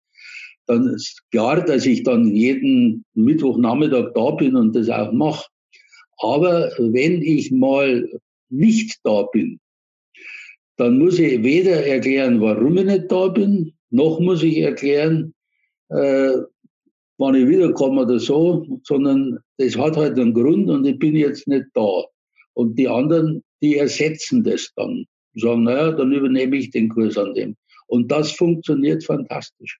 [0.67, 5.47] dann ist klar, dass ich dann jeden Mittwochnachmittag da bin und das auch mache.
[6.19, 8.09] Aber wenn ich mal
[8.49, 9.61] nicht da bin,
[10.79, 15.35] dann muss ich weder erklären, warum ich nicht da bin, noch muss ich erklären,
[15.91, 16.39] äh,
[17.19, 21.47] wann ich wiederkomme oder so, sondern das hat halt einen Grund und ich bin jetzt
[21.47, 22.05] nicht da.
[22.61, 25.07] Und die anderen, die ersetzen das dann.
[25.35, 27.57] Sagen, naja, dann übernehme ich den Kurs an dem.
[27.87, 29.79] Und das funktioniert fantastisch.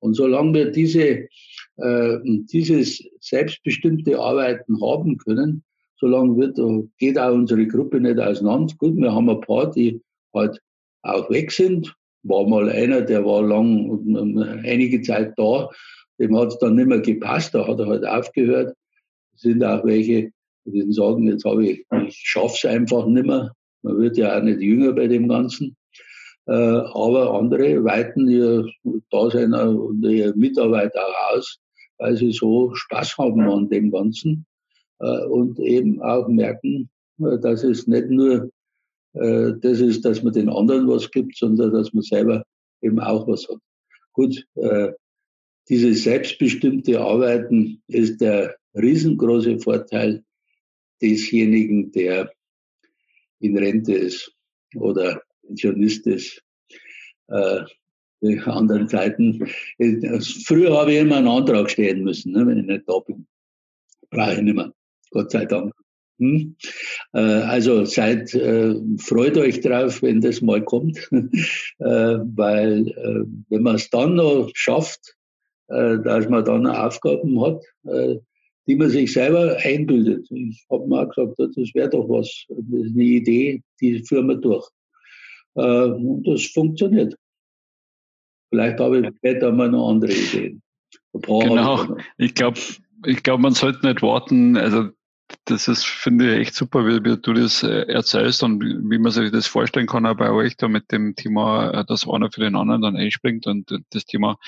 [0.00, 1.28] Und solange wir diese,
[1.76, 2.18] äh,
[2.52, 5.62] dieses selbstbestimmte Arbeiten haben können,
[6.00, 6.58] solange wird,
[6.98, 8.74] geht auch unsere Gruppe nicht auseinander.
[8.76, 10.02] Gut, wir haben ein paar, die
[10.34, 10.58] halt
[11.02, 11.94] auch weg sind.
[12.24, 15.70] War mal einer, der war lang, einige Zeit da,
[16.18, 18.74] dem hat es dann nicht mehr gepasst, da hat er halt aufgehört.
[19.36, 20.32] Es sind auch welche,
[20.66, 23.52] die sagen, jetzt habe ich, ich schaffe es einfach nicht mehr.
[23.82, 25.76] Man wird ja auch nicht jünger bei dem Ganzen.
[26.46, 28.66] Äh, aber andere weiten ihr
[29.10, 31.58] Dasein und ihre Mitarbeit auch aus,
[31.98, 34.46] weil sie so Spaß haben an dem Ganzen
[35.00, 36.88] äh, und eben auch merken,
[37.20, 38.50] äh, dass es nicht nur
[39.18, 42.44] das ist, dass man den anderen was gibt, sondern dass man selber
[42.82, 43.56] eben auch was hat.
[44.12, 44.46] Gut,
[45.70, 50.22] dieses selbstbestimmte Arbeiten ist der riesengroße Vorteil
[51.00, 52.32] desjenigen, der
[53.40, 54.32] in Rente ist
[54.74, 56.42] oder Pensionist ist.
[57.28, 57.62] Äh,
[58.22, 59.46] die anderen Zeiten.
[60.46, 63.26] Früher habe ich immer einen Antrag stellen müssen, ne, wenn ich nicht da bin.
[64.10, 64.72] Brauche ich nicht mehr.
[65.10, 65.72] Gott sei Dank.
[66.18, 66.56] Hm?
[67.12, 71.14] Äh, also seid, äh, freut euch drauf, wenn das mal kommt, äh,
[71.78, 75.14] weil äh, wenn man es dann noch schafft,
[75.68, 77.62] äh, dass man dann Aufgaben hat,
[78.66, 80.26] die man sich selber einbildet.
[80.30, 84.28] Ich habe mir auch gesagt, das wäre doch was, das ist eine Idee, die führen
[84.28, 84.68] wir durch.
[85.54, 87.16] Äh, und das funktioniert.
[88.50, 90.62] Vielleicht habe ich später mal noch andere Ideen.
[91.12, 91.96] Genau.
[92.18, 92.58] Ich glaube,
[93.04, 94.56] ich glaube, man sollte nicht warten.
[94.56, 94.90] Also
[95.44, 99.10] das ist, finde ich, echt super, wie, wie du das äh, erzählst und wie man
[99.10, 102.40] sich das vorstellen kann, auch bei euch da mit dem Thema, äh, dass einer für
[102.40, 104.38] den anderen dann einspringt und das Thema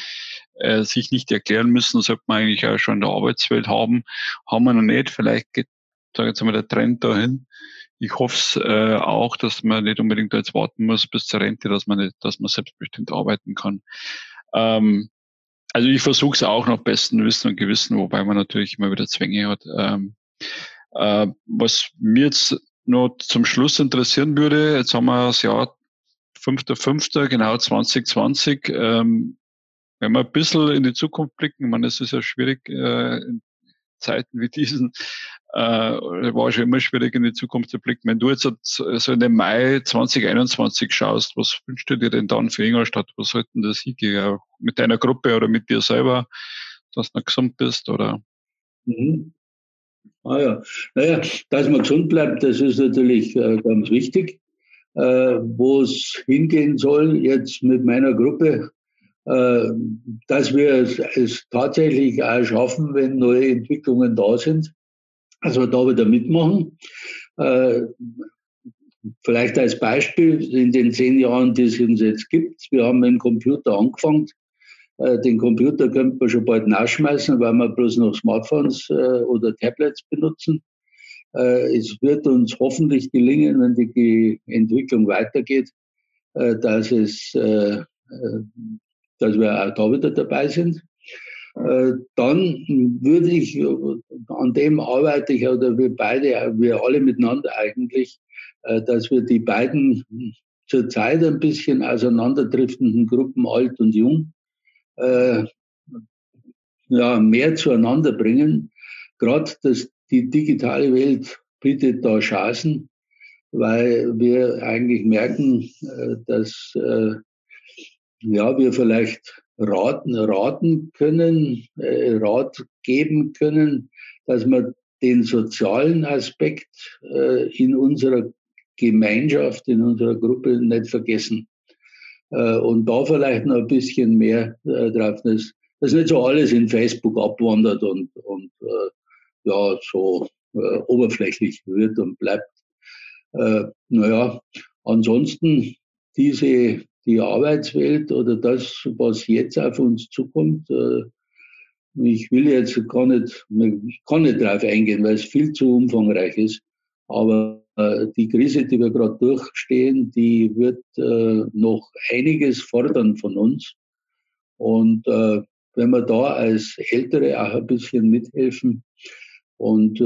[0.60, 4.04] äh, sich nicht erklären müssen, sollte man eigentlich auch schon in der Arbeitswelt haben.
[4.46, 5.68] Haben wir noch nicht, vielleicht geht,
[6.16, 7.46] sage jetzt mal, der Trend dahin.
[7.98, 11.68] Ich hoffe es äh, auch, dass man nicht unbedingt jetzt warten muss bis zur Rente,
[11.68, 13.82] dass man nicht, dass man selbstbestimmt arbeiten kann.
[14.54, 15.10] Ähm,
[15.72, 19.06] also ich versuche es auch nach bestem Wissen und Gewissen, wobei man natürlich immer wieder
[19.06, 19.62] Zwänge hat.
[19.78, 20.14] Ähm,
[20.92, 25.76] äh, was mir jetzt noch zum Schluss interessieren würde, jetzt haben wir das Jahr
[26.38, 28.70] 5.5., genau 2020.
[28.70, 29.36] Ähm,
[30.00, 33.18] wenn wir ein bisschen in die Zukunft blicken, ich meine, es ist ja schwierig äh,
[33.18, 33.42] in
[34.00, 34.92] Zeiten wie diesen,
[35.54, 38.08] äh, war schon immer schwierig in die Zukunft zu blicken.
[38.08, 42.50] Wenn du jetzt so in den Mai 2021 schaust, was wünschst du dir denn dann
[42.50, 43.10] für Ingolstadt?
[43.16, 44.38] Was sollten das hingehen?
[44.60, 46.26] Mit deiner Gruppe oder mit dir selber,
[46.94, 47.88] dass du noch gesund bist?
[47.88, 48.22] Oder?
[48.84, 49.32] Mhm.
[50.24, 50.62] Ah ja,
[50.94, 54.40] naja, dass man gesund bleibt, das ist natürlich äh, ganz wichtig.
[54.94, 58.70] Äh, Wo es hingehen soll, jetzt mit meiner Gruppe,
[59.28, 64.72] dass wir es, es, tatsächlich auch schaffen, wenn neue Entwicklungen da sind,
[65.42, 66.78] dass wir da wieder mitmachen.
[67.36, 67.82] Äh,
[69.24, 73.10] vielleicht als Beispiel in den zehn Jahren, die es uns jetzt gibt, wir haben mit
[73.10, 74.26] dem Computer angefangen
[74.98, 79.54] äh, den Computer könnte man schon bald nachschmeißen, weil wir bloß noch Smartphones äh, oder
[79.56, 80.62] Tablets benutzen.
[81.34, 85.70] Äh, es wird uns hoffentlich gelingen, wenn die Entwicklung weitergeht,
[86.34, 87.32] dass es,
[89.18, 90.82] dass wir auch da wieder dabei sind.
[91.54, 92.66] Dann
[93.00, 93.60] würde ich,
[94.28, 98.20] an dem arbeite ich, oder wir beide, wir alle miteinander eigentlich,
[98.62, 100.04] dass wir die beiden
[100.68, 104.32] zurzeit ein bisschen auseinanderdriftenden Gruppen alt und jung
[104.96, 105.44] äh,
[106.88, 108.70] ja, mehr zueinander bringen.
[109.18, 109.52] Gerade
[110.10, 112.88] die digitale Welt bietet da Chancen,
[113.52, 117.14] weil wir eigentlich merken, äh, dass äh,
[118.20, 123.90] ja, wir vielleicht raten, raten können, äh, Rat geben können,
[124.26, 128.30] dass wir den sozialen Aspekt äh, in unserer
[128.76, 131.48] Gemeinschaft, in unserer Gruppe nicht vergessen
[132.30, 136.52] äh, und da vielleicht noch ein bisschen mehr äh, drauf ist, dass nicht so alles
[136.52, 138.90] in Facebook abwandert und, und äh,
[139.44, 142.50] ja, so äh, oberflächlich wird und bleibt.
[143.32, 144.40] Äh, naja,
[144.84, 145.74] ansonsten
[146.16, 151.04] diese, die Arbeitswelt oder das, was jetzt auf uns zukommt, äh,
[151.94, 156.36] ich will jetzt gar nicht, ich kann nicht drauf eingehen, weil es viel zu umfangreich
[156.36, 156.60] ist.
[157.08, 163.38] Aber äh, die Krise, die wir gerade durchstehen, die wird äh, noch einiges fordern von
[163.38, 163.74] uns.
[164.58, 168.82] Und wenn wir da als Ältere auch ein bisschen mithelfen.
[169.56, 170.02] Und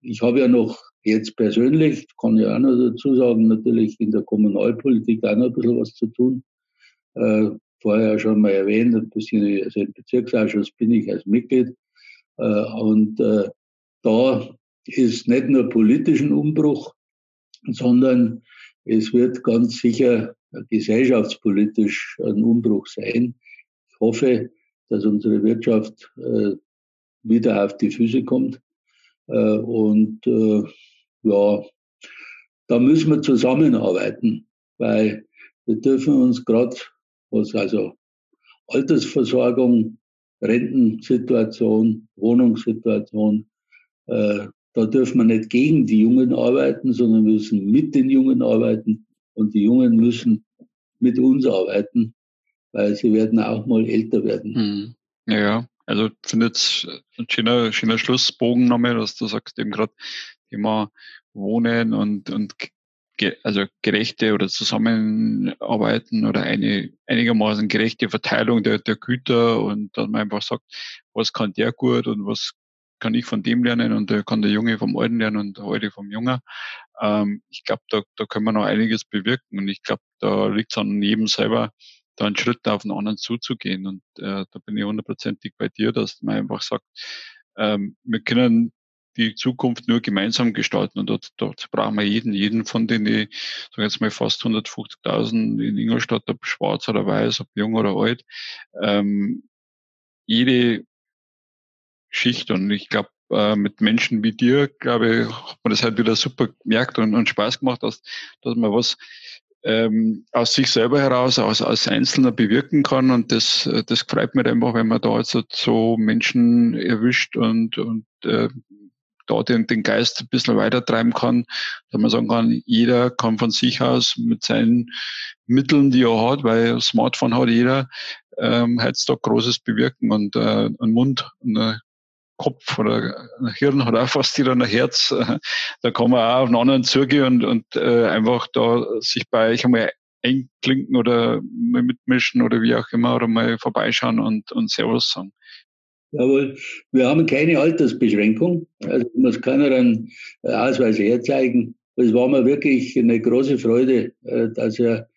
[0.00, 4.22] ich habe ja noch jetzt persönlich, kann ich auch noch dazu sagen, natürlich in der
[4.22, 6.42] Kommunalpolitik auch noch ein bisschen was zu tun.
[7.80, 11.74] vorher schon mal erwähnt, ein bisschen, also im Bezirksausschuss bin ich als Mitglied.
[12.36, 13.16] und
[14.02, 14.48] da
[14.86, 16.94] ist nicht nur politischen Umbruch,
[17.70, 18.42] sondern
[18.84, 20.34] es wird ganz sicher
[20.70, 23.34] gesellschaftspolitisch ein Umbruch sein.
[23.90, 24.50] Ich hoffe,
[24.88, 26.52] dass unsere Wirtschaft äh,
[27.22, 28.60] wieder auf die Füße kommt.
[29.28, 30.62] Äh, und äh,
[31.24, 31.62] ja,
[32.68, 34.46] da müssen wir zusammenarbeiten,
[34.78, 35.26] weil
[35.66, 36.76] wir dürfen uns gerade,
[37.30, 37.94] was also
[38.68, 39.98] Altersversorgung,
[40.40, 43.46] Rentensituation, Wohnungssituation,
[44.06, 49.06] äh, da dürfen wir nicht gegen die Jungen arbeiten, sondern müssen mit den Jungen arbeiten
[49.34, 50.44] und die Jungen müssen
[50.98, 52.14] mit uns arbeiten,
[52.72, 54.54] weil sie werden auch mal älter werden.
[54.54, 54.94] Hm.
[55.26, 56.86] Ja, also finde jetzt
[57.18, 59.92] ein schöner, schöner Schlussbogen nochmal, dass du sagst eben gerade
[60.50, 60.90] Thema
[61.32, 62.54] Wohnen und, und
[63.44, 70.22] also gerechte oder Zusammenarbeiten oder eine einigermaßen gerechte Verteilung der, der Güter und dass man
[70.22, 70.64] einfach sagt,
[71.12, 72.52] was kann der gut und was
[72.98, 75.64] kann ich von dem lernen und da kann der Junge vom Alten lernen und der
[75.64, 76.38] Alte vom Jungen.
[77.00, 80.72] Ähm, ich glaube, da, da können wir noch einiges bewirken und ich glaube, da liegt
[80.72, 81.70] es an jedem selber,
[82.16, 85.92] da einen Schritt auf den anderen zuzugehen und äh, da bin ich hundertprozentig bei dir,
[85.92, 86.84] dass man einfach sagt,
[87.56, 88.72] ähm, wir können
[89.16, 90.98] die Zukunft nur gemeinsam gestalten.
[90.98, 93.28] Und dort, dort brauchen wir jeden, jeden von den, ich
[93.70, 98.24] sage jetzt mal fast 150.000 in Ingolstadt, ob schwarz oder weiß, ob jung oder alt,
[98.82, 99.44] ähm,
[100.26, 100.84] jede
[102.08, 102.50] Schicht.
[102.50, 106.16] Und ich glaube, äh, mit Menschen wie dir, glaube ich, hat man das halt wieder
[106.16, 108.02] super gemerkt und, und Spaß gemacht, dass,
[108.42, 108.96] dass man was
[109.64, 113.10] ähm, aus sich selber heraus, aus, als Einzelner bewirken kann.
[113.10, 118.06] Und das, das freut mich einfach, wenn man da jetzt so Menschen erwischt und, und
[118.24, 118.48] äh,
[119.26, 121.44] da den, den Geist ein bisschen weiter treiben kann,
[121.90, 124.90] dass man sagen kann, jeder kann von sich aus mit seinen
[125.46, 127.88] Mitteln, die er hat, weil Smartphone hat jeder,
[128.38, 131.78] ähm, heutzutage Großes bewirken und äh, ein Mund, ein
[132.36, 135.14] Kopf oder ein Hirn hat auch fast jeder ein Herz.
[135.82, 139.50] Da kann man auch auf einen anderen zugehen und, und äh, einfach da sich bei
[139.50, 145.10] euch einmal einklinken oder mitmischen oder wie auch immer oder mal vorbeischauen und, und Servus
[145.10, 145.32] sagen.
[146.14, 146.56] Jawohl,
[146.92, 148.66] wir haben keine Altersbeschränkung.
[148.86, 150.12] Also muss keiner einen
[150.42, 151.74] Ausweis herzeigen.
[151.96, 155.08] Es war mir wirklich eine große Freude, äh, dass, er,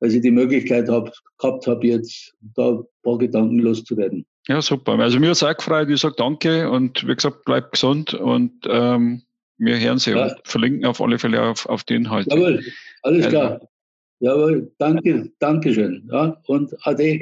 [0.00, 4.26] dass ich die Möglichkeit hab, gehabt habe, jetzt da ein paar Gedanken loszuwerden.
[4.46, 4.98] Ja, super.
[4.98, 5.88] Also mir hat es auch gefreut.
[5.88, 9.22] Ich sage danke und wie gesagt, bleib gesund und ähm,
[9.56, 10.24] wir hören Sie ja.
[10.24, 12.30] und verlinken auf alle Fälle auf, auf den Inhalt.
[12.30, 12.62] Jawohl,
[13.02, 13.28] alles also.
[13.30, 13.68] klar.
[14.20, 16.08] Jawohl, danke, danke schön.
[16.12, 17.20] Ja, und ade.